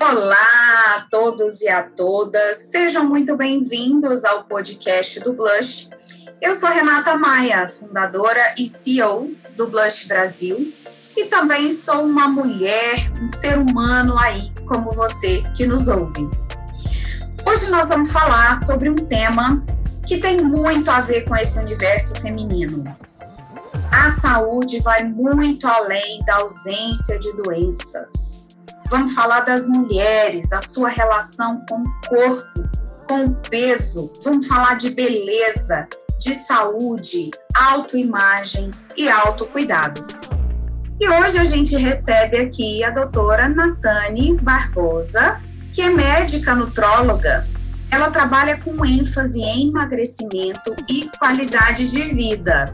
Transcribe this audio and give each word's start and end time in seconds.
Olá 0.00 0.96
a 0.96 1.06
todos 1.10 1.62
e 1.62 1.68
a 1.68 1.82
todas, 1.82 2.58
sejam 2.70 3.04
muito 3.06 3.34
bem-vindos 3.34 4.26
ao 4.26 4.44
podcast 4.44 5.18
do 5.20 5.32
Blush. 5.32 5.88
Eu 6.40 6.54
sou 6.54 6.68
Renata 6.68 7.16
Maia, 7.16 7.66
fundadora 7.66 8.54
e 8.58 8.68
CEO 8.68 9.34
do 9.56 9.66
Blush 9.66 10.06
Brasil, 10.06 10.72
e 11.16 11.24
também 11.24 11.70
sou 11.70 12.04
uma 12.04 12.28
mulher, 12.28 13.10
um 13.22 13.28
ser 13.28 13.58
humano 13.58 14.18
aí 14.18 14.52
como 14.68 14.92
você 14.92 15.42
que 15.56 15.66
nos 15.66 15.88
ouve. 15.88 16.28
Hoje 17.46 17.70
nós 17.70 17.88
vamos 17.88 18.12
falar 18.12 18.54
sobre 18.54 18.90
um 18.90 18.96
tema 18.96 19.64
que 20.06 20.18
tem 20.18 20.36
muito 20.42 20.90
a 20.90 21.00
ver 21.00 21.24
com 21.24 21.34
esse 21.34 21.58
universo 21.58 22.20
feminino. 22.20 22.84
A 23.90 24.10
saúde 24.10 24.78
vai 24.80 25.04
muito 25.04 25.66
além 25.66 26.22
da 26.26 26.36
ausência 26.36 27.18
de 27.18 27.32
doenças. 27.32 28.35
Vamos 28.88 29.14
falar 29.14 29.40
das 29.40 29.68
mulheres, 29.68 30.52
a 30.52 30.60
sua 30.60 30.88
relação 30.88 31.64
com 31.68 31.82
o 31.82 32.00
corpo, 32.08 32.68
com 33.08 33.24
o 33.26 33.34
peso. 33.34 34.12
Vamos 34.22 34.46
falar 34.46 34.74
de 34.74 34.90
beleza, 34.90 35.88
de 36.20 36.34
saúde, 36.34 37.30
autoimagem 37.54 38.70
e 38.96 39.08
autocuidado. 39.08 40.06
E 41.00 41.08
hoje 41.08 41.38
a 41.38 41.44
gente 41.44 41.76
recebe 41.76 42.38
aqui 42.38 42.84
a 42.84 42.90
doutora 42.90 43.48
Natane 43.48 44.34
Barbosa, 44.40 45.40
que 45.72 45.82
é 45.82 45.90
médica 45.90 46.54
nutróloga. 46.54 47.46
Ela 47.90 48.10
trabalha 48.10 48.56
com 48.58 48.84
ênfase 48.84 49.40
em 49.40 49.68
emagrecimento 49.68 50.74
e 50.88 51.10
qualidade 51.18 51.90
de 51.90 52.02
vida. 52.14 52.64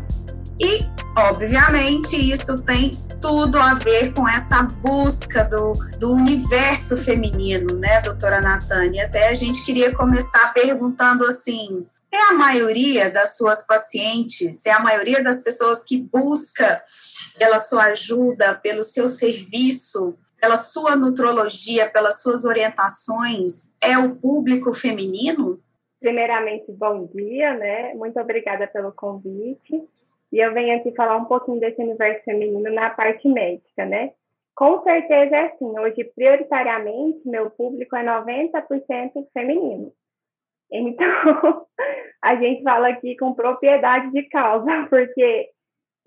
E, 0.61 0.87
obviamente, 1.17 2.17
isso 2.17 2.63
tem 2.65 2.93
tudo 3.21 3.59
a 3.59 3.75
ver 3.75 4.13
com 4.13 4.29
essa 4.29 4.63
busca 4.63 5.45
do, 5.45 5.73
do 5.99 6.15
universo 6.15 6.97
feminino, 6.97 7.77
né, 7.77 8.01
doutora 8.01 8.41
Natane? 8.41 9.01
Até 9.01 9.29
a 9.29 9.35
gente 9.35 9.65
queria 9.65 9.95
começar 9.95 10.53
perguntando 10.53 11.25
assim: 11.27 11.87
é 12.11 12.19
a 12.31 12.33
maioria 12.33 13.11
das 13.11 13.37
suas 13.37 13.67
pacientes, 13.67 14.65
é 14.67 14.71
a 14.71 14.81
maioria 14.81 15.23
das 15.23 15.43
pessoas 15.43 15.85
que 15.85 15.99
busca 15.99 16.83
pela 17.39 17.59
sua 17.59 17.85
ajuda, 17.85 18.55
pelo 18.55 18.83
seu 18.83 19.09
serviço, 19.09 20.17
pela 20.41 20.57
sua 20.57 20.97
nutrologia, 20.97 21.89
pelas 21.89 22.21
suas 22.21 22.45
orientações, 22.45 23.75
é 23.81 23.97
o 23.97 24.17
público 24.17 24.75
feminino? 24.75 25.61
Primeiramente, 26.01 26.73
bom 26.73 27.09
dia, 27.15 27.55
né? 27.55 27.95
Muito 27.95 28.19
obrigada 28.19 28.67
pelo 28.67 28.91
convite. 28.91 29.81
E 30.33 30.39
eu 30.39 30.53
venho 30.55 30.77
aqui 30.77 30.95
falar 30.95 31.17
um 31.17 31.27
pouquinho 31.27 31.61
desse 31.61 31.81
universo 31.83 32.25
feminino 32.25 32.73
na 32.73 32.91
parte 32.91 33.29
médica, 33.29 33.85
né? 33.85 34.13
Com 34.55 34.83
certeza 34.83 35.37
é 35.37 35.47
assim, 35.47 35.79
hoje 35.79 36.05
prioritariamente 36.15 37.21
meu 37.27 37.51
público 37.51 37.95
é 37.97 38.05
90% 38.05 39.27
feminino. 39.33 39.93
Então, 40.71 41.07
a 42.23 42.37
gente 42.37 42.63
fala 42.63 42.89
aqui 42.89 43.17
com 43.17 43.35
propriedade 43.35 44.11
de 44.11 44.23
causa, 44.25 44.87
porque 44.89 45.51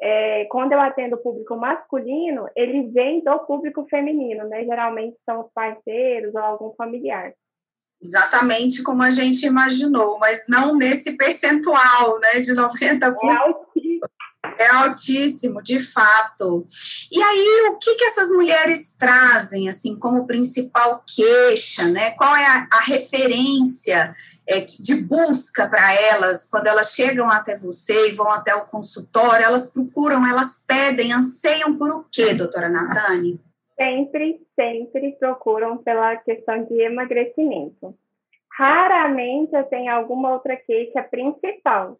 é, 0.01 0.45
quando 0.45 0.73
eu 0.73 0.81
atendo 0.81 1.15
o 1.15 1.21
público 1.21 1.55
masculino, 1.55 2.47
eles 2.55 2.91
vêm 2.93 3.23
do 3.23 3.37
público 3.39 3.85
feminino, 3.89 4.47
né? 4.47 4.65
Geralmente 4.65 5.17
são 5.23 5.41
os 5.41 5.51
parceiros 5.53 6.33
ou 6.33 6.41
algum 6.41 6.73
familiar. 6.75 7.31
Exatamente 8.01 8.83
como 8.83 9.03
a 9.03 9.09
gente 9.09 9.45
imaginou, 9.45 10.19
mas 10.19 10.45
não 10.47 10.75
nesse 10.75 11.15
percentual, 11.15 12.19
né, 12.19 12.41
de 12.41 12.53
90%. 12.53 13.13
É. 13.13 13.64
É 14.57 14.67
altíssimo, 14.67 15.61
de 15.61 15.79
fato. 15.79 16.65
E 17.11 17.21
aí, 17.21 17.69
o 17.69 17.77
que, 17.77 17.95
que 17.95 18.05
essas 18.05 18.29
mulheres 18.29 18.95
trazem, 18.97 19.69
assim, 19.69 19.97
como 19.97 20.27
principal 20.27 21.03
queixa, 21.05 21.87
né? 21.87 22.11
Qual 22.11 22.35
é 22.35 22.45
a, 22.45 22.67
a 22.71 22.79
referência 22.81 24.15
é, 24.47 24.61
de 24.61 24.95
busca 25.03 25.67
para 25.67 25.93
elas, 25.93 26.49
quando 26.49 26.67
elas 26.67 26.93
chegam 26.93 27.29
até 27.29 27.57
você 27.57 28.09
e 28.09 28.11
vão 28.11 28.31
até 28.31 28.53
o 28.55 28.65
consultório, 28.65 29.45
elas 29.45 29.71
procuram, 29.71 30.25
elas 30.25 30.63
pedem, 30.67 31.13
anseiam 31.13 31.77
por 31.77 31.91
o 31.91 32.05
quê, 32.11 32.33
doutora 32.33 32.69
Natane? 32.69 33.39
Sempre, 33.75 34.39
sempre 34.55 35.15
procuram 35.19 35.77
pela 35.77 36.15
questão 36.17 36.63
de 36.63 36.81
emagrecimento. 36.81 37.93
Raramente 38.57 39.53
eu 39.53 39.63
tenho 39.65 39.91
alguma 39.91 40.31
outra 40.31 40.55
queixa 40.55 41.03
principal. 41.03 41.99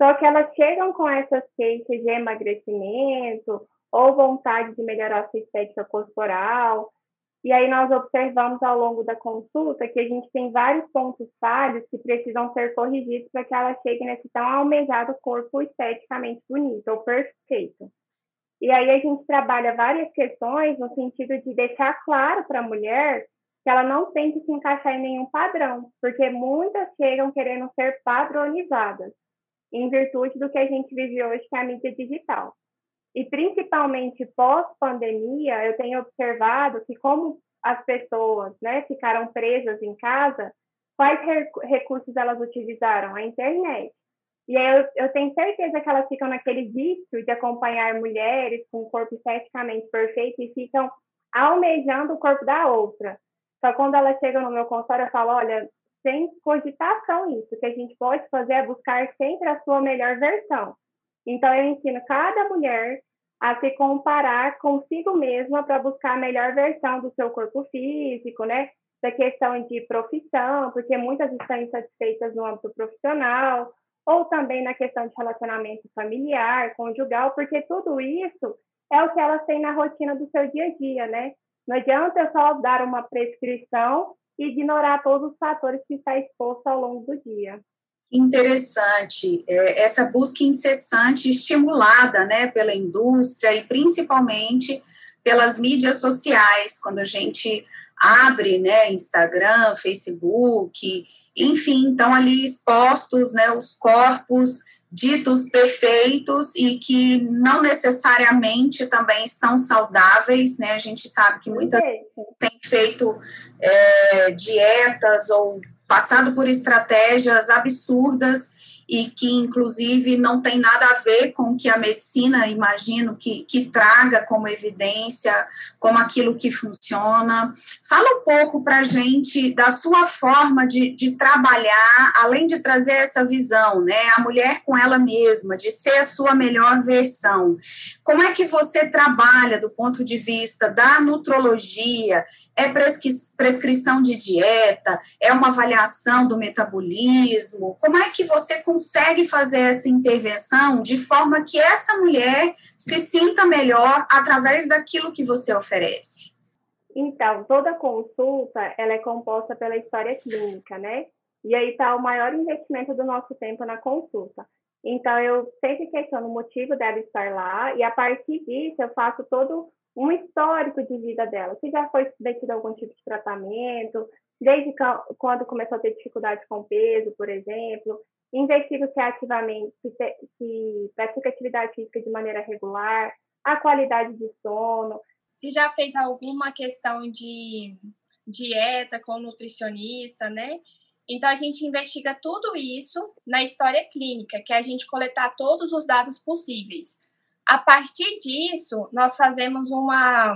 Só 0.00 0.14
que 0.14 0.26
elas 0.26 0.52
chegam 0.54 0.92
com 0.92 1.08
essas 1.08 1.44
queixas 1.56 2.02
de 2.02 2.10
emagrecimento 2.10 3.66
ou 3.92 4.14
vontade 4.14 4.74
de 4.74 4.82
melhorar 4.82 5.20
a 5.20 5.28
sua 5.28 5.40
estética 5.40 5.84
corporal, 5.84 6.90
e 7.44 7.52
aí 7.52 7.68
nós 7.68 7.90
observamos 7.90 8.62
ao 8.62 8.78
longo 8.78 9.04
da 9.04 9.14
consulta 9.14 9.86
que 9.86 10.00
a 10.00 10.08
gente 10.08 10.30
tem 10.32 10.50
vários 10.50 10.90
pontos 10.90 11.28
falhos 11.38 11.84
que 11.90 11.98
precisam 11.98 12.50
ser 12.54 12.74
corrigidos 12.74 13.30
para 13.30 13.44
que 13.44 13.54
ela 13.54 13.78
chegue 13.82 14.02
nesse 14.02 14.26
tão 14.32 14.46
almejado 14.46 15.14
corpo 15.20 15.60
esteticamente 15.60 16.42
bonito 16.48 16.88
ou 16.88 17.02
perfeito. 17.02 17.90
E 18.62 18.70
aí 18.70 18.90
a 18.90 18.98
gente 18.98 19.26
trabalha 19.26 19.76
várias 19.76 20.10
questões 20.12 20.78
no 20.78 20.88
sentido 20.94 21.36
de 21.42 21.54
deixar 21.54 22.02
claro 22.06 22.44
para 22.48 22.60
a 22.60 22.62
mulher 22.62 23.26
que 23.62 23.68
ela 23.68 23.82
não 23.82 24.10
tem 24.12 24.32
que 24.32 24.40
se 24.40 24.50
encaixar 24.50 24.94
em 24.94 25.02
nenhum 25.02 25.26
padrão, 25.26 25.90
porque 26.00 26.30
muitas 26.30 26.88
chegam 26.96 27.30
querendo 27.30 27.70
ser 27.74 28.00
padronizadas, 28.02 29.12
em 29.74 29.90
virtude 29.90 30.38
do 30.38 30.48
que 30.48 30.58
a 30.58 30.66
gente 30.66 30.94
vive 30.94 31.22
hoje, 31.22 31.46
que 31.48 31.56
é 31.56 31.60
a 31.60 31.64
mídia 31.64 31.94
digital. 31.94 32.54
E 33.14 33.24
principalmente 33.24 34.26
pós-pandemia, 34.36 35.66
eu 35.66 35.76
tenho 35.76 36.00
observado 36.00 36.84
que 36.86 36.96
como 36.96 37.38
as 37.62 37.84
pessoas 37.84 38.54
né, 38.60 38.82
ficaram 38.82 39.32
presas 39.32 39.80
em 39.82 39.94
casa, 39.96 40.52
quais 40.96 41.20
recursos 41.62 42.16
elas 42.16 42.40
utilizaram? 42.40 43.14
A 43.14 43.22
internet. 43.22 43.92
E 44.46 44.54
eu, 44.54 44.86
eu 44.96 45.12
tenho 45.12 45.32
certeza 45.32 45.80
que 45.80 45.88
elas 45.88 46.06
ficam 46.06 46.28
naquele 46.28 46.68
vício 46.68 47.24
de 47.24 47.30
acompanhar 47.30 47.94
mulheres 47.94 48.66
com 48.70 48.82
o 48.82 48.90
corpo 48.90 49.14
esteticamente 49.14 49.88
perfeito 49.90 50.42
e 50.42 50.52
ficam 50.52 50.90
almejando 51.32 52.12
o 52.12 52.18
corpo 52.18 52.44
da 52.44 52.70
outra. 52.70 53.18
Só 53.64 53.72
quando 53.72 53.94
elas 53.94 54.18
chegam 54.18 54.42
no 54.42 54.50
meu 54.50 54.66
consultório, 54.66 55.06
eu 55.06 55.10
falo, 55.10 55.30
olha, 55.30 55.68
sem 56.04 56.28
cogitação 56.42 57.30
isso, 57.30 57.48
o 57.54 57.58
que 57.58 57.66
a 57.66 57.74
gente 57.74 57.96
pode 57.98 58.28
fazer 58.28 58.52
é 58.52 58.66
buscar 58.66 59.10
sempre 59.16 59.48
a 59.48 59.60
sua 59.62 59.80
melhor 59.80 60.18
versão. 60.18 60.76
Então, 61.26 61.52
eu 61.54 61.64
ensino 61.64 62.00
cada 62.06 62.48
mulher 62.50 63.00
a 63.40 63.58
se 63.58 63.70
comparar 63.72 64.58
consigo 64.58 65.16
mesma 65.16 65.62
para 65.62 65.78
buscar 65.78 66.12
a 66.12 66.18
melhor 66.18 66.54
versão 66.54 67.00
do 67.00 67.12
seu 67.14 67.30
corpo 67.30 67.64
físico, 67.70 68.44
né? 68.44 68.70
Da 69.02 69.10
questão 69.10 69.62
de 69.66 69.80
profissão, 69.82 70.70
porque 70.72 70.96
muitas 70.96 71.32
estão 71.32 71.56
insatisfeitas 71.56 72.34
no 72.34 72.44
âmbito 72.44 72.72
profissional, 72.74 73.72
ou 74.06 74.26
também 74.26 74.62
na 74.62 74.74
questão 74.74 75.06
de 75.06 75.14
relacionamento 75.16 75.88
familiar, 75.94 76.74
conjugal, 76.76 77.32
porque 77.34 77.62
tudo 77.62 78.00
isso 78.00 78.56
é 78.92 79.02
o 79.02 79.12
que 79.12 79.20
elas 79.20 79.44
têm 79.46 79.60
na 79.60 79.72
rotina 79.72 80.14
do 80.14 80.28
seu 80.30 80.50
dia 80.50 80.66
a 80.66 80.76
dia, 80.76 81.06
né? 81.06 81.32
Não 81.66 81.76
adianta 81.76 82.20
eu 82.20 82.32
só 82.32 82.54
dar 82.60 82.82
uma 82.82 83.02
prescrição 83.02 84.14
e 84.38 84.46
ignorar 84.46 85.02
todos 85.02 85.32
os 85.32 85.38
fatores 85.38 85.80
que 85.86 85.94
está 85.94 86.18
exposto 86.18 86.66
ao 86.66 86.80
longo 86.80 87.06
do 87.06 87.20
dia. 87.22 87.60
Interessante. 88.12 89.44
É, 89.48 89.82
essa 89.82 90.04
busca 90.10 90.44
incessante 90.44 91.28
estimulada 91.28 92.24
né, 92.24 92.46
pela 92.48 92.74
indústria 92.74 93.54
e 93.54 93.64
principalmente 93.64 94.82
pelas 95.22 95.58
mídias 95.58 96.00
sociais, 96.00 96.78
quando 96.80 96.98
a 96.98 97.04
gente 97.04 97.64
abre 97.96 98.58
né, 98.58 98.92
Instagram, 98.92 99.74
Facebook, 99.76 101.06
enfim, 101.36 101.90
estão 101.90 102.14
ali 102.14 102.44
expostos 102.44 103.32
né, 103.32 103.50
os 103.50 103.74
corpos 103.74 104.60
ditos 104.94 105.50
perfeitos 105.50 106.54
e 106.54 106.78
que 106.78 107.20
não 107.20 107.60
necessariamente 107.60 108.86
também 108.86 109.24
estão 109.24 109.58
saudáveis, 109.58 110.56
né? 110.56 110.70
A 110.70 110.78
gente 110.78 111.08
sabe 111.08 111.40
que 111.40 111.50
muitas 111.50 111.80
têm 112.38 112.60
feito 112.62 113.12
é, 113.60 114.30
dietas 114.30 115.30
ou 115.30 115.60
passado 115.88 116.32
por 116.32 116.48
estratégias 116.48 117.50
absurdas 117.50 118.52
e 118.88 119.06
que, 119.06 119.30
inclusive, 119.30 120.16
não 120.16 120.40
tem 120.40 120.58
nada 120.58 120.86
a 120.86 120.98
ver 121.00 121.32
com 121.32 121.52
o 121.52 121.56
que 121.56 121.68
a 121.68 121.78
medicina, 121.78 122.46
imagino, 122.46 123.16
que, 123.16 123.44
que 123.44 123.66
traga 123.66 124.22
como 124.22 124.48
evidência, 124.48 125.46
como 125.78 125.98
aquilo 125.98 126.36
que 126.36 126.50
funciona. 126.50 127.54
Fala 127.88 128.18
um 128.18 128.24
pouco 128.24 128.62
para 128.62 128.78
a 128.78 128.82
gente 128.82 129.54
da 129.54 129.70
sua 129.70 130.06
forma 130.06 130.66
de, 130.66 130.90
de 130.90 131.12
trabalhar, 131.12 132.12
além 132.16 132.46
de 132.46 132.60
trazer 132.60 132.92
essa 132.92 133.24
visão, 133.24 133.80
né? 133.80 134.10
A 134.16 134.20
mulher 134.20 134.62
com 134.64 134.76
ela 134.76 134.98
mesma, 134.98 135.56
de 135.56 135.70
ser 135.70 135.98
a 135.98 136.04
sua 136.04 136.34
melhor 136.34 136.82
versão. 136.82 137.56
Como 138.02 138.22
é 138.22 138.32
que 138.32 138.46
você 138.46 138.86
trabalha 138.86 139.60
do 139.60 139.70
ponto 139.70 140.04
de 140.04 140.18
vista 140.18 140.68
da 140.68 141.00
nutrologia? 141.00 142.24
É 142.56 142.68
prescri 142.68 143.10
prescrição 143.36 144.00
de 144.00 144.16
dieta? 144.16 145.00
É 145.20 145.32
uma 145.32 145.48
avaliação 145.48 146.26
do 146.26 146.36
metabolismo? 146.36 147.76
Como 147.80 147.96
é 147.96 148.10
que 148.10 148.24
você 148.24 148.62
consegue 148.74 149.24
fazer 149.24 149.60
essa 149.60 149.88
intervenção 149.88 150.82
de 150.82 150.98
forma 150.98 151.44
que 151.44 151.56
essa 151.58 151.96
mulher 151.98 152.54
se 152.76 152.98
sinta 152.98 153.46
melhor 153.46 154.04
através 154.10 154.68
daquilo 154.68 155.12
que 155.12 155.24
você 155.24 155.54
oferece? 155.54 156.34
Então, 156.96 157.44
toda 157.44 157.74
consulta, 157.74 158.74
ela 158.76 158.94
é 158.94 158.98
composta 158.98 159.54
pela 159.54 159.76
história 159.76 160.16
clínica, 160.16 160.76
né? 160.76 161.06
E 161.44 161.54
aí 161.54 161.70
está 161.70 161.94
o 161.94 162.02
maior 162.02 162.34
investimento 162.34 162.94
do 162.94 163.04
nosso 163.04 163.32
tempo 163.36 163.64
na 163.64 163.76
consulta. 163.76 164.44
Então, 164.84 165.20
eu 165.20 165.48
sempre 165.60 165.86
questiono 165.86 166.26
o 166.26 166.34
motivo 166.34 166.74
dela 166.74 166.98
estar 166.98 167.32
lá 167.32 167.74
e, 167.76 167.82
a 167.84 167.92
partir 167.92 168.40
disso, 168.44 168.82
eu 168.82 168.92
faço 168.92 169.22
todo 169.30 169.68
um 169.96 170.10
histórico 170.10 170.82
de 170.82 170.98
vida 170.98 171.24
dela. 171.26 171.56
Se 171.60 171.70
já 171.70 171.88
foi 171.90 172.10
submetida 172.10 172.54
a 172.54 172.56
algum 172.56 172.74
tipo 172.74 172.92
de 172.92 173.04
tratamento, 173.04 174.08
desde 174.40 174.74
quando 175.16 175.46
começou 175.46 175.78
a 175.78 175.80
ter 175.80 175.94
dificuldade 175.94 176.44
com 176.48 176.64
peso, 176.64 177.14
por 177.16 177.28
exemplo. 177.28 178.00
Investigo 178.34 178.86
se 178.92 179.00
é 179.00 179.04
ativamente, 179.04 179.72
se, 179.80 179.90
se 180.36 180.92
pratica 180.96 181.28
atividade 181.28 181.72
física 181.72 182.02
de 182.02 182.10
maneira 182.10 182.40
regular, 182.40 183.14
a 183.44 183.56
qualidade 183.56 184.12
de 184.16 184.28
sono. 184.42 185.00
Se 185.36 185.52
já 185.52 185.70
fez 185.70 185.94
alguma 185.94 186.50
questão 186.50 187.08
de 187.08 187.76
dieta 188.26 188.98
com 189.04 189.20
nutricionista, 189.20 190.28
né? 190.28 190.58
Então, 191.08 191.28
a 191.28 191.34
gente 191.36 191.64
investiga 191.64 192.18
tudo 192.20 192.56
isso 192.56 192.98
na 193.24 193.44
história 193.44 193.86
clínica, 193.92 194.42
que 194.44 194.52
é 194.52 194.56
a 194.56 194.62
gente 194.62 194.86
coletar 194.86 195.34
todos 195.36 195.72
os 195.72 195.86
dados 195.86 196.18
possíveis. 196.18 196.98
A 197.46 197.58
partir 197.58 198.18
disso, 198.18 198.88
nós 198.92 199.16
fazemos 199.16 199.70
uma. 199.70 200.34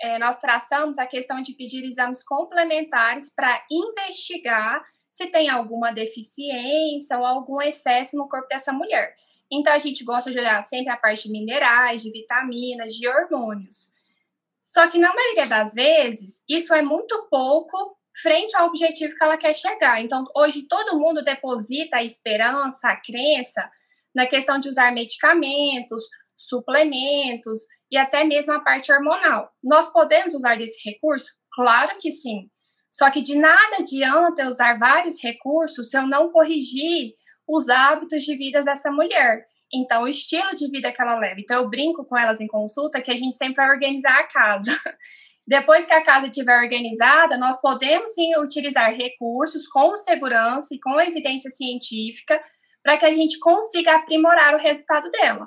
É, 0.00 0.18
nós 0.20 0.38
traçamos 0.38 0.98
a 0.98 1.06
questão 1.06 1.42
de 1.42 1.54
pedir 1.54 1.84
exames 1.84 2.22
complementares 2.22 3.34
para 3.34 3.64
investigar 3.68 4.84
se 5.18 5.26
tem 5.26 5.48
alguma 5.48 5.90
deficiência 5.90 7.18
ou 7.18 7.26
algum 7.26 7.60
excesso 7.60 8.16
no 8.16 8.28
corpo 8.28 8.46
dessa 8.46 8.72
mulher. 8.72 9.16
Então, 9.50 9.72
a 9.72 9.78
gente 9.78 10.04
gosta 10.04 10.30
de 10.30 10.38
olhar 10.38 10.62
sempre 10.62 10.92
a 10.92 10.96
parte 10.96 11.24
de 11.24 11.32
minerais, 11.32 12.04
de 12.04 12.12
vitaminas, 12.12 12.94
de 12.94 13.08
hormônios. 13.08 13.90
Só 14.60 14.88
que, 14.88 14.96
na 14.96 15.12
maioria 15.12 15.48
das 15.48 15.74
vezes, 15.74 16.44
isso 16.48 16.72
é 16.72 16.82
muito 16.82 17.26
pouco 17.28 17.98
frente 18.22 18.54
ao 18.56 18.68
objetivo 18.68 19.16
que 19.16 19.24
ela 19.24 19.36
quer 19.36 19.54
chegar. 19.54 20.00
Então, 20.00 20.24
hoje 20.36 20.68
todo 20.68 20.98
mundo 21.00 21.20
deposita 21.20 21.96
a 21.96 22.04
esperança, 22.04 22.88
a 22.88 22.96
crença 22.96 23.68
na 24.14 24.24
questão 24.24 24.60
de 24.60 24.68
usar 24.68 24.92
medicamentos, 24.92 26.00
suplementos 26.36 27.66
e 27.90 27.96
até 27.96 28.22
mesmo 28.22 28.52
a 28.52 28.60
parte 28.60 28.92
hormonal. 28.92 29.50
Nós 29.64 29.92
podemos 29.92 30.32
usar 30.32 30.56
desse 30.56 30.88
recurso? 30.88 31.32
Claro 31.52 31.98
que 31.98 32.12
sim. 32.12 32.48
Só 32.90 33.10
que 33.10 33.20
de 33.20 33.36
nada 33.36 33.78
adianta 33.78 34.48
usar 34.48 34.78
vários 34.78 35.22
recursos 35.22 35.90
se 35.90 35.96
eu 35.96 36.06
não 36.06 36.30
corrigir 36.30 37.12
os 37.46 37.68
hábitos 37.68 38.24
de 38.24 38.36
vida 38.36 38.62
dessa 38.62 38.90
mulher. 38.90 39.46
Então, 39.72 40.02
o 40.02 40.08
estilo 40.08 40.54
de 40.54 40.70
vida 40.70 40.90
que 40.90 41.00
ela 41.00 41.18
leva. 41.18 41.40
Então, 41.40 41.62
eu 41.62 41.68
brinco 41.68 42.04
com 42.04 42.16
elas 42.16 42.40
em 42.40 42.46
consulta 42.46 43.00
que 43.02 43.10
a 43.10 43.16
gente 43.16 43.36
sempre 43.36 43.56
vai 43.56 43.70
organizar 43.70 44.18
a 44.18 44.26
casa. 44.26 44.70
Depois 45.46 45.86
que 45.86 45.94
a 45.94 46.04
casa 46.04 46.26
estiver 46.26 46.58
organizada, 46.58 47.38
nós 47.38 47.58
podemos 47.60 48.12
sim 48.14 48.36
utilizar 48.38 48.92
recursos 48.92 49.66
com 49.68 49.96
segurança 49.96 50.74
e 50.74 50.80
com 50.80 51.00
evidência 51.00 51.50
científica 51.50 52.38
para 52.82 52.98
que 52.98 53.06
a 53.06 53.12
gente 53.12 53.38
consiga 53.38 53.96
aprimorar 53.96 54.54
o 54.54 54.58
resultado 54.58 55.10
dela. 55.10 55.46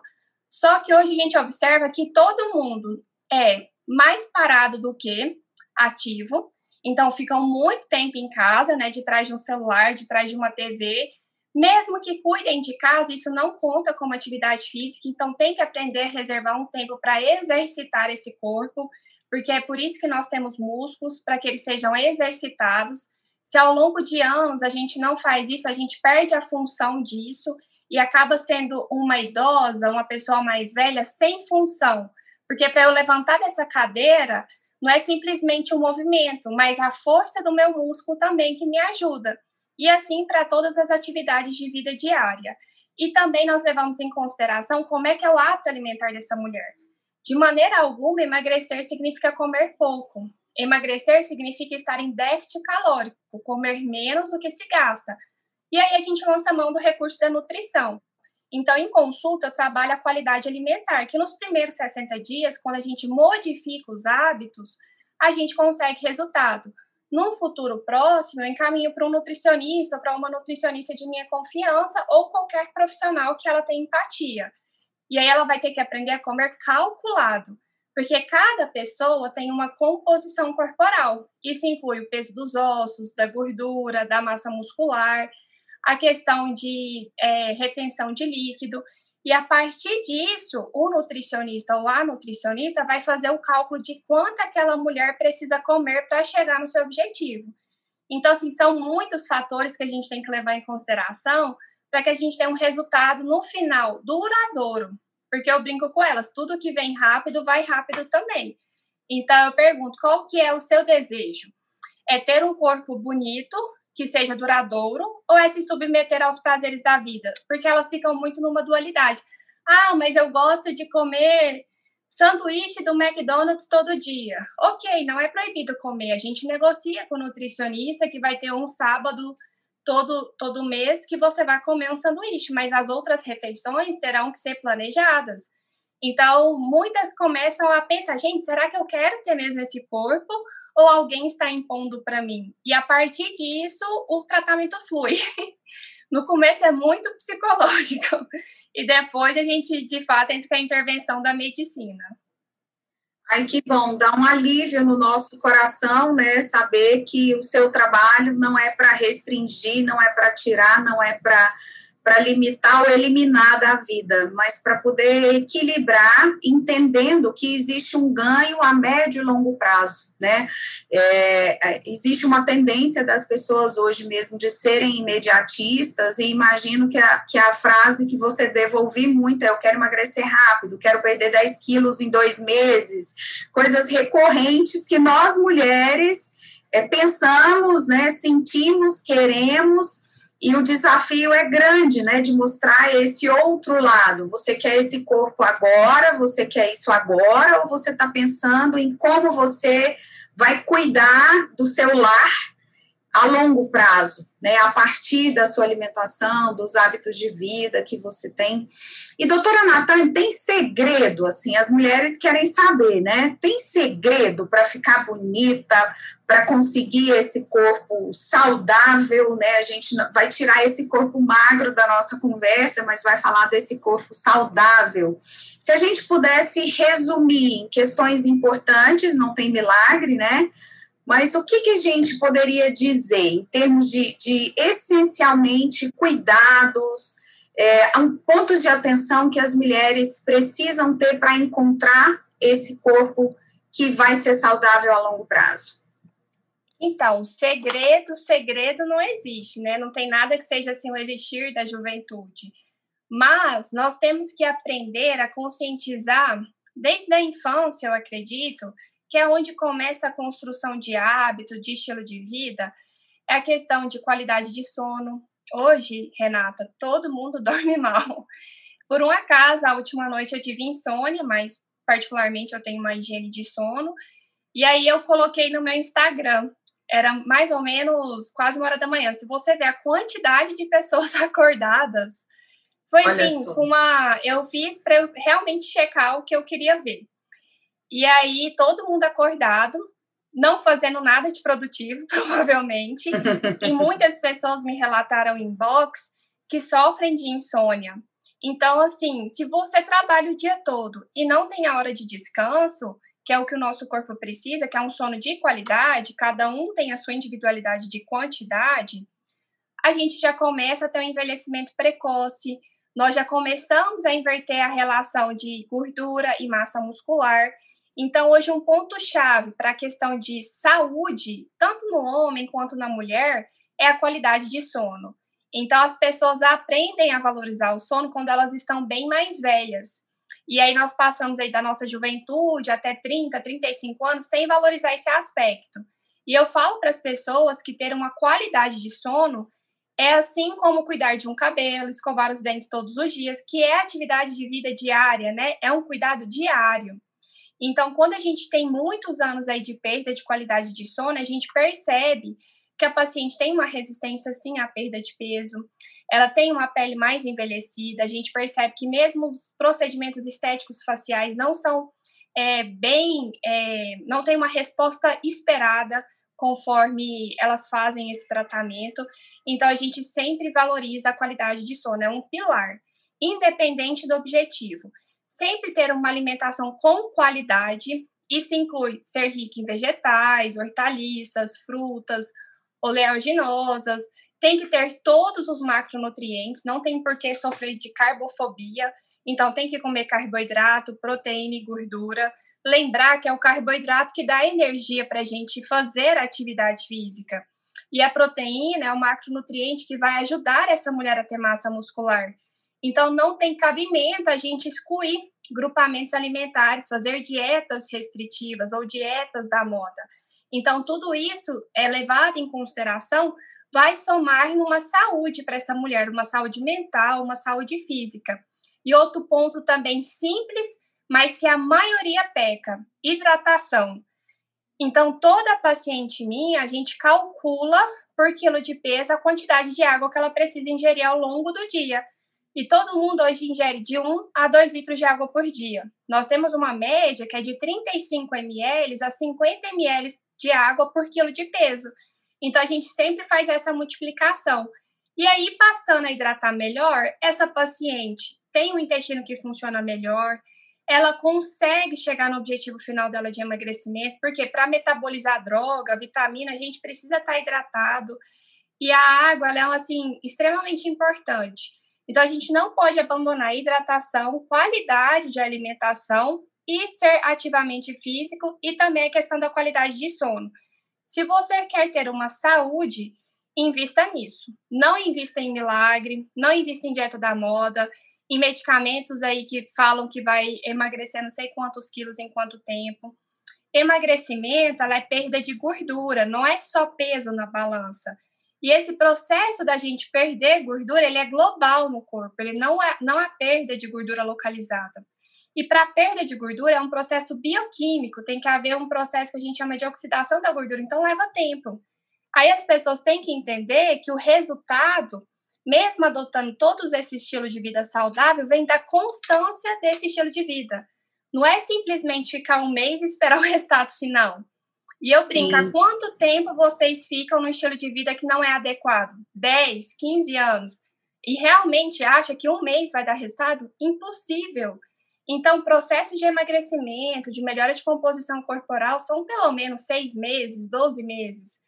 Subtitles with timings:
[0.50, 5.38] Só que hoje a gente observa que todo mundo é mais parado do que
[5.78, 6.52] ativo,
[6.84, 10.36] então ficam muito tempo em casa, né, de trás de um celular, de trás de
[10.36, 11.10] uma TV,
[11.54, 16.04] mesmo que cuidem de casa, isso não conta como atividade física, então tem que aprender
[16.04, 18.90] a reservar um tempo para exercitar esse corpo,
[19.30, 23.00] porque é por isso que nós temos músculos, para que eles sejam exercitados.
[23.44, 27.04] Se ao longo de anos a gente não faz isso, a gente perde a função
[27.04, 27.54] disso
[27.90, 32.10] e acaba sendo uma idosa, uma pessoa mais velha sem função.
[32.48, 34.46] Porque para eu levantar dessa cadeira,
[34.82, 39.38] não é simplesmente um movimento, mas a força do meu músculo também que me ajuda
[39.78, 42.56] e assim para todas as atividades de vida diária.
[42.98, 46.74] E também nós levamos em consideração como é que é o hábito alimentar dessa mulher.
[47.26, 50.30] De maneira alguma, emagrecer significa comer pouco.
[50.58, 55.16] Emagrecer significa estar em déficit calórico, comer menos do que se gasta.
[55.72, 58.02] E aí a gente lança mão do recurso da nutrição.
[58.54, 62.82] Então, em consulta, eu trabalho a qualidade alimentar, que nos primeiros 60 dias, quando a
[62.82, 64.78] gente modifica os hábitos,
[65.22, 66.74] a gente consegue resultado.
[67.12, 72.30] No futuro próximo, eu encaminho para um nutricionista, para uma nutricionista de minha confiança ou
[72.30, 74.52] qualquer profissional que ela tenha empatia.
[75.10, 77.58] E aí ela vai ter que aprender a comer calculado,
[77.94, 81.30] porque cada pessoa tem uma composição corporal.
[81.44, 85.30] Isso inclui o peso dos ossos, da gordura, da massa muscular,
[85.86, 88.84] a questão de é, retenção de líquido.
[89.24, 94.40] E a partir disso, o nutricionista ou a nutricionista vai fazer o cálculo de quanto
[94.40, 97.54] aquela mulher precisa comer para chegar no seu objetivo.
[98.10, 101.56] Então, assim, são muitos fatores que a gente tem que levar em consideração
[101.92, 104.92] para que a gente tenha um resultado no final duradouro.
[105.32, 108.58] Porque eu brinco com elas, tudo que vem rápido vai rápido também.
[109.10, 111.52] Então eu pergunto, qual que é o seu desejo?
[112.10, 113.58] É ter um corpo bonito,
[113.94, 117.34] que seja duradouro ou é se submeter aos prazeres da vida?
[117.48, 119.22] Porque elas ficam muito numa dualidade.
[119.68, 121.66] Ah, mas eu gosto de comer
[122.10, 124.38] sanduíche do McDonald's todo dia.
[124.60, 126.12] Ok, não é proibido comer.
[126.12, 129.36] A gente negocia com o nutricionista que vai ter um sábado
[129.86, 134.40] todo, todo mês que você vai comer um sanduíche, mas as outras refeições terão que
[134.40, 135.44] ser planejadas.
[136.04, 140.34] Então, muitas começam a pensar, gente, será que eu quero ter mesmo esse corpo?
[140.76, 142.54] Ou alguém está impondo para mim?
[142.66, 145.14] E a partir disso, o tratamento flui.
[146.12, 148.28] No começo é muito psicológico
[148.76, 152.04] e depois a gente, de fato, entra com a intervenção da medicina.
[153.32, 156.42] Ai, que bom, dá um alívio no nosso coração, né?
[156.42, 161.14] Saber que o seu trabalho não é para restringir, não é para tirar, não é
[161.14, 161.50] para
[162.04, 168.62] para limitar ou eliminar da vida, mas para poder equilibrar, entendendo que existe um ganho
[168.62, 170.48] a médio e longo prazo, né?
[170.92, 176.98] É, é, existe uma tendência das pessoas hoje mesmo de serem imediatistas e imagino que
[176.98, 181.02] a, que a frase que você deve ouvir muito é eu quero emagrecer rápido, quero
[181.02, 183.14] perder 10 quilos em dois meses,
[183.52, 186.32] coisas recorrentes que nós mulheres
[186.72, 190.11] é, pensamos, né, sentimos, queremos,
[190.42, 194.28] e o desafio é grande, né, de mostrar esse outro lado.
[194.30, 199.32] Você quer esse corpo agora, você quer isso agora, ou você está pensando em como
[199.32, 199.96] você
[200.36, 202.52] vai cuidar do seu lar
[203.14, 208.30] a longo prazo, né, a partir da sua alimentação, dos hábitos de vida que você
[208.30, 208.70] tem.
[209.20, 213.38] E doutora Natan, tem segredo, assim, as mulheres querem saber, né?
[213.42, 219.58] Tem segredo para ficar bonita, para conseguir esse corpo saudável, né?
[219.58, 224.08] A gente vai tirar esse corpo magro da nossa conversa, mas vai falar desse corpo
[224.14, 225.20] saudável.
[225.60, 230.50] Se a gente pudesse resumir em questões importantes, não tem milagre, né?
[231.06, 237.16] Mas o que, que a gente poderia dizer em termos de, de essencialmente cuidados,
[237.58, 237.90] é,
[238.26, 243.36] pontos de atenção que as mulheres precisam ter para encontrar esse corpo
[243.72, 245.82] que vai ser saudável a longo prazo?
[246.80, 249.78] Então, segredo, segredo não existe, né?
[249.78, 252.52] Não tem nada que seja assim o elixir da juventude.
[253.10, 256.42] Mas nós temos que aprender a conscientizar
[256.76, 258.74] desde a infância, eu acredito,
[259.12, 262.74] que é onde começa a construção de hábito, de estilo de vida,
[263.30, 265.22] é a questão de qualidade de sono.
[265.54, 268.26] Hoje, Renata, todo mundo dorme mal.
[268.88, 273.30] Por um acaso, a última noite eu tive insônia, mas particularmente eu tenho uma higiene
[273.30, 273.94] de sono.
[274.56, 276.50] E aí eu coloquei no meu Instagram,
[276.90, 279.14] era mais ou menos quase uma hora da manhã.
[279.14, 282.26] Se você ver a quantidade de pessoas acordadas,
[282.90, 283.56] foi Olha assim, só.
[283.56, 284.22] uma.
[284.24, 287.11] Eu fiz para eu realmente checar o que eu queria ver.
[287.92, 289.78] E aí, todo mundo acordado,
[290.34, 293.12] não fazendo nada de produtivo, provavelmente.
[293.62, 296.12] e muitas pessoas me relataram em box
[296.50, 297.96] que sofrem de insônia.
[298.44, 302.98] Então, assim, se você trabalha o dia todo e não tem a hora de descanso,
[303.24, 306.50] que é o que o nosso corpo precisa, que é um sono de qualidade, cada
[306.50, 309.06] um tem a sua individualidade de quantidade,
[309.84, 312.60] a gente já começa a ter um envelhecimento precoce,
[312.96, 317.52] nós já começamos a inverter a relação de gordura e massa muscular,
[317.98, 323.46] então, hoje, um ponto-chave para a questão de saúde, tanto no homem quanto na mulher,
[323.80, 325.16] é a qualidade de sono.
[325.54, 330.04] Então, as pessoas aprendem a valorizar o sono quando elas estão bem mais velhas.
[330.48, 335.10] E aí, nós passamos aí da nossa juventude até 30, 35 anos sem valorizar esse
[335.10, 335.80] aspecto.
[336.26, 339.48] E eu falo para as pessoas que ter uma qualidade de sono
[340.00, 343.82] é assim como cuidar de um cabelo, escovar os dentes todos os dias, que é
[343.82, 345.56] atividade de vida diária, né?
[345.62, 346.96] É um cuidado diário.
[347.62, 351.24] Então, quando a gente tem muitos anos aí de perda de qualidade de sono, a
[351.24, 352.36] gente percebe
[352.78, 355.70] que a paciente tem uma resistência sim à perda de peso,
[356.12, 361.36] ela tem uma pele mais envelhecida, a gente percebe que mesmo os procedimentos estéticos faciais
[361.38, 361.90] não são
[362.36, 366.04] é, bem, é, não tem uma resposta esperada
[366.36, 369.06] conforme elas fazem esse tratamento.
[369.48, 372.80] Então, a gente sempre valoriza a qualidade de sono, é um pilar,
[373.22, 374.90] independente do objetivo
[375.38, 378.06] sempre ter uma alimentação com qualidade.
[378.30, 382.26] Isso inclui ser rico em vegetais, hortaliças, frutas,
[382.84, 384.02] oleaginosas.
[384.40, 388.92] Tem que ter todos os macronutrientes, não tem por que sofrer de carbofobia.
[389.28, 392.34] Então, tem que comer carboidrato, proteína e gordura.
[392.66, 397.46] Lembrar que é o carboidrato que dá energia para a gente fazer atividade física.
[397.94, 402.34] E a proteína é o macronutriente que vai ajudar essa mulher a ter massa muscular.
[402.84, 405.18] Então, não tem cabimento a gente excluir
[405.52, 410.02] grupamentos alimentares, fazer dietas restritivas ou dietas da moda.
[410.54, 413.34] Então, tudo isso é levado em consideração,
[413.74, 418.44] vai somar numa saúde para essa mulher, uma saúde mental, uma saúde física.
[418.86, 420.68] E outro ponto também simples,
[421.10, 424.04] mas que a maioria peca: hidratação.
[424.80, 427.80] Então, toda paciente minha, a gente calcula
[428.18, 431.68] por quilo de peso a quantidade de água que ela precisa ingerir ao longo do
[431.68, 432.04] dia.
[432.54, 434.04] E todo mundo hoje ingere de 1
[434.36, 435.84] a 2 litros de água por dia.
[436.08, 441.10] Nós temos uma média que é de 35 ml a 50 ml de água por
[441.10, 441.90] quilo de peso.
[442.44, 444.68] Então a gente sempre faz essa multiplicação.
[445.18, 450.38] E aí, passando a hidratar melhor, essa paciente tem um intestino que funciona melhor,
[450.90, 456.56] ela consegue chegar no objetivo final dela de emagrecimento, porque para metabolizar droga, vitamina, a
[456.56, 458.18] gente precisa estar tá hidratado.
[458.80, 461.81] E a água, ela é assim, extremamente importante.
[462.10, 468.76] Então, a gente não pode abandonar hidratação, qualidade de alimentação e ser ativamente físico e
[468.76, 470.50] também a questão da qualidade de sono.
[471.06, 473.14] Se você quer ter uma saúde,
[473.58, 474.52] invista nisso.
[474.70, 477.90] Não invista em milagre, não invista em dieta da moda,
[478.30, 483.18] em medicamentos aí que falam que vai emagrecer não sei quantos quilos em quanto tempo.
[483.74, 488.16] Emagrecimento, ela é perda de gordura, não é só peso na balança.
[488.62, 492.98] E esse processo da gente perder gordura, ele é global no corpo, ele não é,
[493.02, 495.06] não é perda de gordura localizada.
[495.56, 499.38] E para perda de gordura é um processo bioquímico, tem que haver um processo que
[499.38, 501.84] a gente chama de oxidação da gordura, então leva tempo.
[502.36, 505.28] Aí as pessoas têm que entender que o resultado,
[505.66, 510.88] mesmo adotando todos esse estilo de vida saudável, vem da constância desse estilo de vida.
[511.34, 514.40] Não é simplesmente ficar um mês e esperar o resultado final.
[515.02, 518.52] E eu brinco, há quanto tempo vocês ficam no estilo de vida que não é
[518.52, 519.14] adequado?
[519.34, 520.72] 10, 15 anos.
[521.26, 523.72] E realmente acha que um mês vai dar resultado?
[523.82, 524.80] Impossível.
[525.28, 531.04] Então, processos de emagrecimento, de melhora de composição corporal, são pelo menos seis meses, 12
[531.04, 531.60] meses.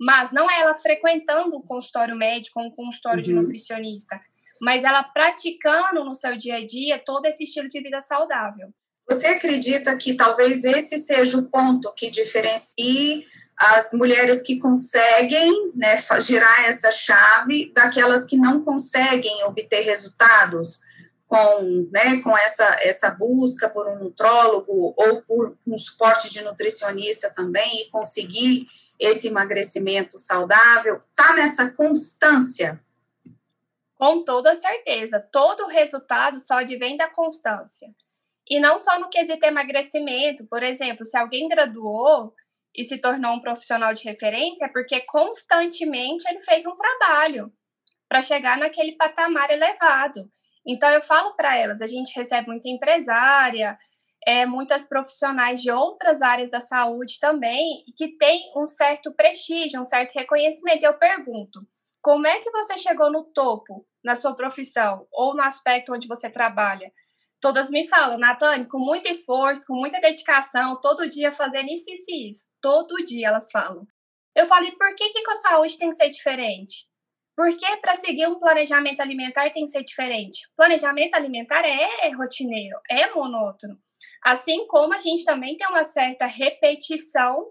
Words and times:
Mas 0.00 0.32
não 0.32 0.50
é 0.50 0.60
ela 0.60 0.74
frequentando 0.74 1.56
o 1.56 1.62
consultório 1.62 2.16
médico 2.16 2.60
ou 2.60 2.66
um 2.66 2.70
consultório 2.70 3.18
uhum. 3.18 3.22
de 3.22 3.32
nutricionista, 3.32 4.20
mas 4.60 4.84
ela 4.84 5.02
praticando 5.02 6.04
no 6.04 6.14
seu 6.14 6.36
dia 6.36 6.56
a 6.56 6.66
dia 6.66 6.98
todo 6.98 7.26
esse 7.26 7.44
estilo 7.44 7.68
de 7.68 7.80
vida 7.80 8.00
saudável. 8.00 8.72
Você 9.12 9.26
acredita 9.26 9.94
que 9.94 10.14
talvez 10.14 10.64
esse 10.64 10.98
seja 10.98 11.36
o 11.36 11.42
ponto 11.42 11.92
que 11.92 12.10
diferencie 12.10 13.26
as 13.58 13.92
mulheres 13.92 14.40
que 14.40 14.58
conseguem 14.58 15.70
né, 15.74 16.02
girar 16.18 16.64
essa 16.64 16.90
chave 16.90 17.70
daquelas 17.74 18.24
que 18.24 18.38
não 18.38 18.64
conseguem 18.64 19.44
obter 19.44 19.82
resultados? 19.82 20.80
com, 21.28 21.88
né, 21.90 22.20
com 22.20 22.36
essa, 22.36 22.76
essa 22.82 23.10
busca 23.10 23.66
por 23.66 23.88
um 23.88 23.98
nutrólogo 23.98 24.92
ou 24.94 25.22
por 25.22 25.56
um 25.66 25.78
suporte 25.78 26.30
de 26.30 26.42
nutricionista 26.42 27.30
também 27.30 27.80
e 27.80 27.90
conseguir 27.90 28.66
esse 28.98 29.28
emagrecimento 29.28 30.18
saudável, 30.18 31.00
tá 31.16 31.32
nessa 31.32 31.70
constância? 31.70 32.78
Com 33.94 34.22
toda 34.22 34.54
certeza, 34.54 35.20
todo 35.20 35.68
resultado 35.68 36.38
só 36.38 36.58
advém 36.58 36.98
da 36.98 37.08
constância. 37.08 37.88
E 38.52 38.60
não 38.60 38.78
só 38.78 39.00
no 39.00 39.08
quesito 39.08 39.46
emagrecimento, 39.46 40.46
por 40.46 40.62
exemplo, 40.62 41.06
se 41.06 41.16
alguém 41.16 41.48
graduou 41.48 42.34
e 42.76 42.84
se 42.84 42.98
tornou 42.98 43.32
um 43.32 43.40
profissional 43.40 43.94
de 43.94 44.04
referência, 44.04 44.66
é 44.66 44.68
porque 44.68 45.00
constantemente 45.08 46.28
ele 46.28 46.38
fez 46.38 46.66
um 46.66 46.76
trabalho 46.76 47.50
para 48.06 48.20
chegar 48.20 48.58
naquele 48.58 48.92
patamar 48.94 49.50
elevado. 49.50 50.28
Então, 50.66 50.90
eu 50.90 51.00
falo 51.00 51.32
para 51.32 51.56
elas: 51.56 51.80
a 51.80 51.86
gente 51.86 52.14
recebe 52.14 52.48
muita 52.48 52.68
empresária, 52.68 53.74
é, 54.26 54.44
muitas 54.44 54.86
profissionais 54.86 55.62
de 55.62 55.70
outras 55.70 56.20
áreas 56.20 56.50
da 56.50 56.60
saúde 56.60 57.18
também, 57.18 57.82
que 57.96 58.18
tem 58.18 58.52
um 58.54 58.66
certo 58.66 59.14
prestígio, 59.14 59.80
um 59.80 59.86
certo 59.86 60.12
reconhecimento. 60.12 60.84
Eu 60.84 60.98
pergunto: 60.98 61.58
como 62.02 62.26
é 62.26 62.38
que 62.40 62.50
você 62.50 62.76
chegou 62.76 63.10
no 63.10 63.24
topo 63.32 63.86
na 64.04 64.14
sua 64.14 64.36
profissão 64.36 65.06
ou 65.10 65.34
no 65.34 65.40
aspecto 65.40 65.94
onde 65.94 66.06
você 66.06 66.28
trabalha? 66.28 66.92
Todas 67.42 67.70
me 67.70 67.86
falam, 67.88 68.18
Natane, 68.18 68.68
com 68.68 68.78
muito 68.78 69.08
esforço, 69.08 69.66
com 69.66 69.74
muita 69.74 70.00
dedicação, 70.00 70.80
todo 70.80 71.08
dia 71.08 71.32
fazendo 71.32 71.68
isso, 71.70 71.90
e 71.90 72.28
isso. 72.28 72.46
Todo 72.60 73.04
dia 73.04 73.26
elas 73.26 73.50
falam. 73.50 73.84
Eu 74.32 74.46
falei, 74.46 74.70
por 74.70 74.94
que, 74.94 75.10
que 75.10 75.30
a 75.30 75.34
saúde 75.34 75.76
tem 75.76 75.90
que 75.90 75.96
ser 75.96 76.08
diferente? 76.08 76.86
Porque 77.36 77.66
para 77.78 77.96
seguir 77.96 78.28
um 78.28 78.38
planejamento 78.38 79.00
alimentar 79.00 79.50
tem 79.50 79.64
que 79.64 79.72
ser 79.72 79.82
diferente. 79.82 80.48
Planejamento 80.56 81.16
alimentar 81.16 81.64
é 81.64 82.08
rotineiro, 82.10 82.78
é 82.88 83.10
monótono. 83.10 83.76
Assim 84.22 84.64
como 84.68 84.94
a 84.94 85.00
gente 85.00 85.24
também 85.24 85.56
tem 85.56 85.66
uma 85.66 85.82
certa 85.82 86.26
repetição 86.26 87.44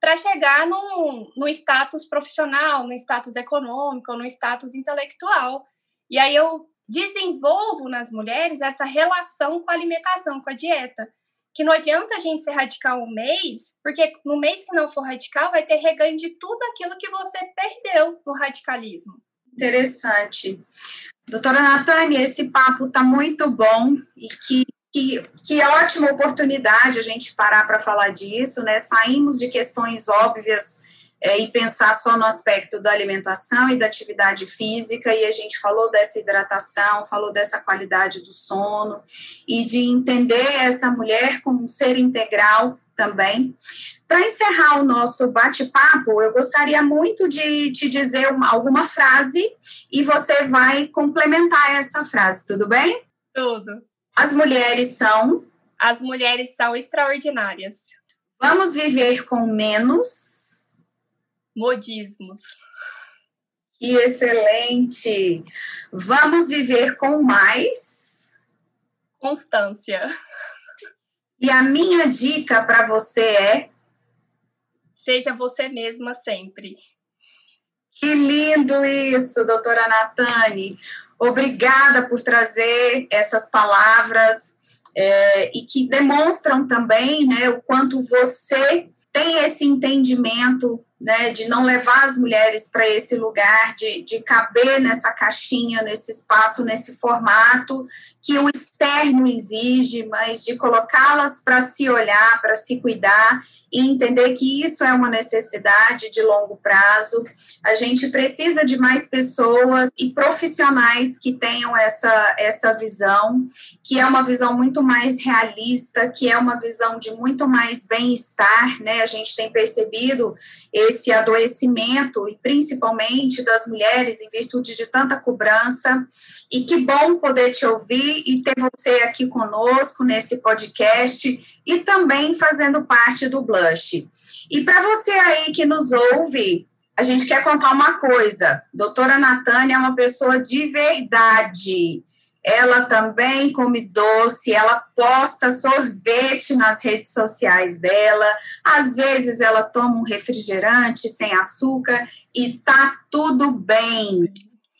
para 0.00 0.16
chegar 0.16 0.64
no, 0.64 1.32
no 1.36 1.48
status 1.48 2.06
profissional, 2.06 2.86
no 2.86 2.92
status 2.92 3.34
econômico, 3.34 4.14
no 4.14 4.24
status 4.26 4.76
intelectual. 4.76 5.66
E 6.08 6.20
aí 6.20 6.36
eu 6.36 6.72
desenvolvo 6.88 7.88
nas 7.88 8.10
mulheres 8.10 8.60
essa 8.60 8.84
relação 8.84 9.60
com 9.60 9.70
a 9.70 9.74
alimentação, 9.74 10.40
com 10.40 10.50
a 10.50 10.54
dieta. 10.54 11.08
Que 11.54 11.62
não 11.62 11.72
adianta 11.72 12.16
a 12.16 12.18
gente 12.18 12.42
ser 12.42 12.50
radical 12.50 13.02
um 13.02 13.10
mês, 13.10 13.76
porque 13.82 14.12
no 14.24 14.36
mês 14.36 14.64
que 14.64 14.74
não 14.74 14.88
for 14.88 15.02
radical, 15.02 15.52
vai 15.52 15.64
ter 15.64 15.76
reganho 15.76 16.16
de 16.16 16.30
tudo 16.30 16.58
aquilo 16.72 16.98
que 16.98 17.08
você 17.08 17.38
perdeu 17.54 18.12
no 18.26 18.32
radicalismo. 18.32 19.14
Interessante. 19.52 20.60
Doutora 21.28 21.62
Natânia, 21.62 22.20
esse 22.22 22.50
papo 22.50 22.86
está 22.86 23.04
muito 23.04 23.48
bom 23.48 23.96
e 24.16 24.26
que, 24.28 24.66
que, 24.92 25.22
que 25.46 25.62
ótima 25.62 26.10
oportunidade 26.10 26.98
a 26.98 27.02
gente 27.02 27.34
parar 27.36 27.64
para 27.66 27.78
falar 27.78 28.08
disso, 28.10 28.64
né? 28.64 28.80
Saímos 28.80 29.38
de 29.38 29.48
questões 29.48 30.08
óbvias 30.08 30.82
é, 31.24 31.38
e 31.38 31.50
pensar 31.50 31.94
só 31.94 32.18
no 32.18 32.26
aspecto 32.26 32.78
da 32.78 32.92
alimentação 32.92 33.70
e 33.70 33.78
da 33.78 33.86
atividade 33.86 34.44
física, 34.44 35.14
e 35.14 35.24
a 35.24 35.30
gente 35.30 35.58
falou 35.58 35.90
dessa 35.90 36.18
hidratação, 36.18 37.06
falou 37.06 37.32
dessa 37.32 37.58
qualidade 37.62 38.20
do 38.20 38.30
sono, 38.30 39.02
e 39.48 39.64
de 39.64 39.78
entender 39.78 40.46
essa 40.56 40.90
mulher 40.90 41.40
como 41.40 41.64
um 41.64 41.66
ser 41.66 41.96
integral 41.96 42.78
também. 42.94 43.56
Para 44.06 44.20
encerrar 44.20 44.80
o 44.80 44.84
nosso 44.84 45.32
bate-papo, 45.32 46.20
eu 46.20 46.30
gostaria 46.30 46.82
muito 46.82 47.26
de 47.26 47.72
te 47.72 47.88
dizer 47.88 48.30
uma, 48.30 48.50
alguma 48.50 48.84
frase 48.84 49.50
e 49.90 50.02
você 50.02 50.46
vai 50.46 50.88
complementar 50.88 51.76
essa 51.76 52.04
frase, 52.04 52.46
tudo 52.46 52.68
bem? 52.68 53.02
Tudo. 53.32 53.82
As 54.14 54.34
mulheres 54.34 54.88
são. 54.88 55.42
As 55.80 56.02
mulheres 56.02 56.54
são 56.54 56.76
extraordinárias. 56.76 57.86
Vamos 58.38 58.74
viver 58.74 59.24
com 59.24 59.46
menos. 59.46 60.43
Modismos. 61.56 62.40
Que 63.78 63.96
excelente! 63.96 65.44
Vamos 65.92 66.48
viver 66.48 66.96
com 66.96 67.22
mais. 67.22 68.32
Constância. 69.18 70.06
E 71.40 71.50
a 71.50 71.62
minha 71.62 72.06
dica 72.06 72.64
para 72.64 72.86
você 72.86 73.20
é: 73.20 73.70
seja 74.92 75.34
você 75.34 75.68
mesma 75.68 76.14
sempre. 76.14 76.76
Que 77.92 78.12
lindo 78.14 78.84
isso, 78.84 79.44
doutora 79.44 79.86
Natane. 79.86 80.76
Obrigada 81.18 82.08
por 82.08 82.20
trazer 82.20 83.06
essas 83.10 83.50
palavras 83.50 84.56
é, 84.96 85.50
e 85.56 85.64
que 85.64 85.88
demonstram 85.88 86.66
também 86.66 87.26
né, 87.26 87.48
o 87.48 87.62
quanto 87.62 88.02
você 88.02 88.88
tem 89.12 89.44
esse 89.44 89.64
entendimento 89.64 90.84
né, 91.04 91.28
de 91.30 91.46
não 91.48 91.62
levar 91.62 92.06
as 92.06 92.16
mulheres 92.16 92.70
para 92.72 92.88
esse 92.88 93.14
lugar, 93.16 93.74
de, 93.76 94.00
de 94.00 94.20
caber 94.20 94.80
nessa 94.80 95.12
caixinha, 95.12 95.82
nesse 95.82 96.10
espaço, 96.10 96.64
nesse 96.64 96.96
formato 96.96 97.86
que 98.22 98.38
o 98.38 98.48
externo 98.48 99.26
exige, 99.26 100.06
mas 100.06 100.42
de 100.46 100.56
colocá-las 100.56 101.42
para 101.44 101.60
se 101.60 101.90
olhar, 101.90 102.40
para 102.40 102.54
se 102.54 102.80
cuidar 102.80 103.42
e 103.74 103.80
entender 103.80 104.34
que 104.34 104.64
isso 104.64 104.84
é 104.84 104.92
uma 104.92 105.10
necessidade 105.10 106.08
de 106.08 106.22
longo 106.22 106.56
prazo. 106.56 107.24
A 107.64 107.74
gente 107.74 108.08
precisa 108.08 108.64
de 108.64 108.78
mais 108.78 109.08
pessoas 109.08 109.90
e 109.98 110.10
profissionais 110.10 111.18
que 111.18 111.32
tenham 111.32 111.76
essa, 111.76 112.36
essa 112.38 112.72
visão, 112.72 113.48
que 113.82 113.98
é 113.98 114.06
uma 114.06 114.22
visão 114.22 114.56
muito 114.56 114.80
mais 114.80 115.24
realista, 115.24 116.08
que 116.08 116.30
é 116.30 116.38
uma 116.38 116.60
visão 116.60 117.00
de 117.00 117.10
muito 117.16 117.48
mais 117.48 117.84
bem-estar, 117.88 118.80
né? 118.80 119.02
A 119.02 119.06
gente 119.06 119.34
tem 119.34 119.50
percebido 119.50 120.36
esse 120.72 121.10
adoecimento, 121.10 122.28
e 122.28 122.38
principalmente 122.40 123.42
das 123.42 123.66
mulheres, 123.66 124.20
em 124.20 124.30
virtude 124.30 124.76
de 124.76 124.86
tanta 124.86 125.16
cobrança. 125.16 126.06
E 126.52 126.64
que 126.64 126.76
bom 126.76 127.16
poder 127.16 127.50
te 127.50 127.66
ouvir 127.66 128.22
e 128.24 128.40
ter 128.40 128.54
você 128.60 129.02
aqui 129.02 129.26
conosco 129.26 130.04
nesse 130.04 130.40
podcast 130.40 131.40
e 131.66 131.78
também 131.80 132.34
fazendo 132.34 132.84
parte 132.84 133.28
do 133.28 133.42
E 134.50 134.64
para 134.64 134.82
você 134.82 135.10
aí 135.10 135.52
que 135.52 135.64
nos 135.64 135.92
ouve, 135.92 136.66
a 136.96 137.02
gente 137.02 137.26
quer 137.26 137.42
contar 137.42 137.72
uma 137.72 137.98
coisa. 137.98 138.62
Doutora 138.72 139.18
Natânia 139.18 139.74
é 139.74 139.78
uma 139.78 139.94
pessoa 139.94 140.40
de 140.40 140.68
verdade. 140.68 142.02
Ela 142.44 142.84
também 142.84 143.50
come 143.52 143.88
doce, 143.88 144.52
ela 144.52 144.84
posta 144.94 145.50
sorvete 145.50 146.54
nas 146.54 146.84
redes 146.84 147.12
sociais 147.12 147.78
dela. 147.78 148.26
Às 148.62 148.94
vezes 148.94 149.40
ela 149.40 149.62
toma 149.62 149.96
um 149.96 150.02
refrigerante 150.02 151.08
sem 151.08 151.34
açúcar 151.34 152.06
e 152.34 152.58
tá 152.58 152.96
tudo 153.10 153.50
bem. 153.50 154.30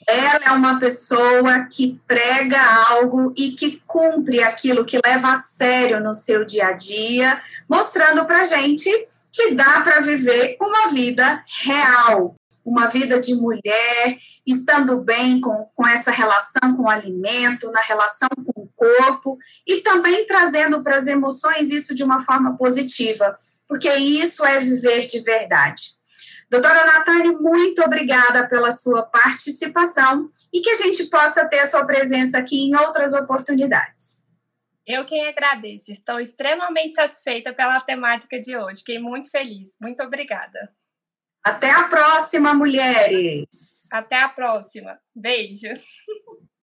Ela 0.06 0.40
é 0.46 0.50
uma 0.52 0.78
pessoa 0.78 1.64
que 1.64 2.00
prega 2.06 2.60
algo 2.88 3.32
e 3.36 3.52
que 3.52 3.82
cumpre 3.86 4.42
aquilo 4.42 4.84
que 4.84 5.00
leva 5.04 5.32
a 5.32 5.36
sério 5.36 6.00
no 6.00 6.12
seu 6.12 6.44
dia 6.44 6.68
a 6.68 6.72
dia, 6.72 7.40
mostrando 7.68 8.24
para 8.24 8.44
gente 8.44 8.90
que 9.32 9.54
dá 9.54 9.80
para 9.80 10.00
viver 10.00 10.56
uma 10.60 10.88
vida 10.90 11.42
real, 11.64 12.36
uma 12.64 12.86
vida 12.86 13.20
de 13.20 13.34
mulher, 13.34 14.18
estando 14.46 14.98
bem 14.98 15.40
com, 15.40 15.68
com 15.74 15.86
essa 15.86 16.10
relação 16.10 16.76
com 16.76 16.84
o 16.84 16.90
alimento, 16.90 17.70
na 17.72 17.80
relação 17.80 18.28
com 18.44 18.62
o 18.62 18.68
corpo 18.76 19.36
e 19.66 19.80
também 19.80 20.26
trazendo 20.26 20.82
para 20.82 20.96
as 20.96 21.06
emoções 21.06 21.70
isso 21.70 21.94
de 21.94 22.04
uma 22.04 22.20
forma 22.20 22.56
positiva, 22.56 23.34
porque 23.68 23.92
isso 23.94 24.44
é 24.44 24.58
viver 24.58 25.06
de 25.06 25.20
verdade. 25.20 25.94
Doutora 26.50 26.84
Natália, 26.84 27.32
muito 27.32 27.82
obrigada 27.82 28.48
pela 28.48 28.70
sua 28.70 29.02
participação 29.02 30.30
e 30.52 30.60
que 30.60 30.70
a 30.70 30.74
gente 30.74 31.04
possa 31.06 31.48
ter 31.48 31.60
a 31.60 31.66
sua 31.66 31.84
presença 31.84 32.38
aqui 32.38 32.56
em 32.56 32.76
outras 32.76 33.12
oportunidades. 33.12 34.22
Eu 34.86 35.04
quem 35.04 35.26
agradeço. 35.26 35.90
Estou 35.90 36.20
extremamente 36.20 36.94
satisfeita 36.94 37.52
pela 37.52 37.80
temática 37.80 38.38
de 38.38 38.56
hoje. 38.56 38.80
Fiquei 38.80 38.98
muito 38.98 39.30
feliz. 39.30 39.76
Muito 39.80 40.02
obrigada. 40.02 40.70
Até 41.42 41.70
a 41.70 41.84
próxima, 41.84 42.54
mulheres. 42.54 43.48
Até 43.92 44.16
a 44.16 44.28
próxima. 44.28 44.92
Beijo. 45.14 45.68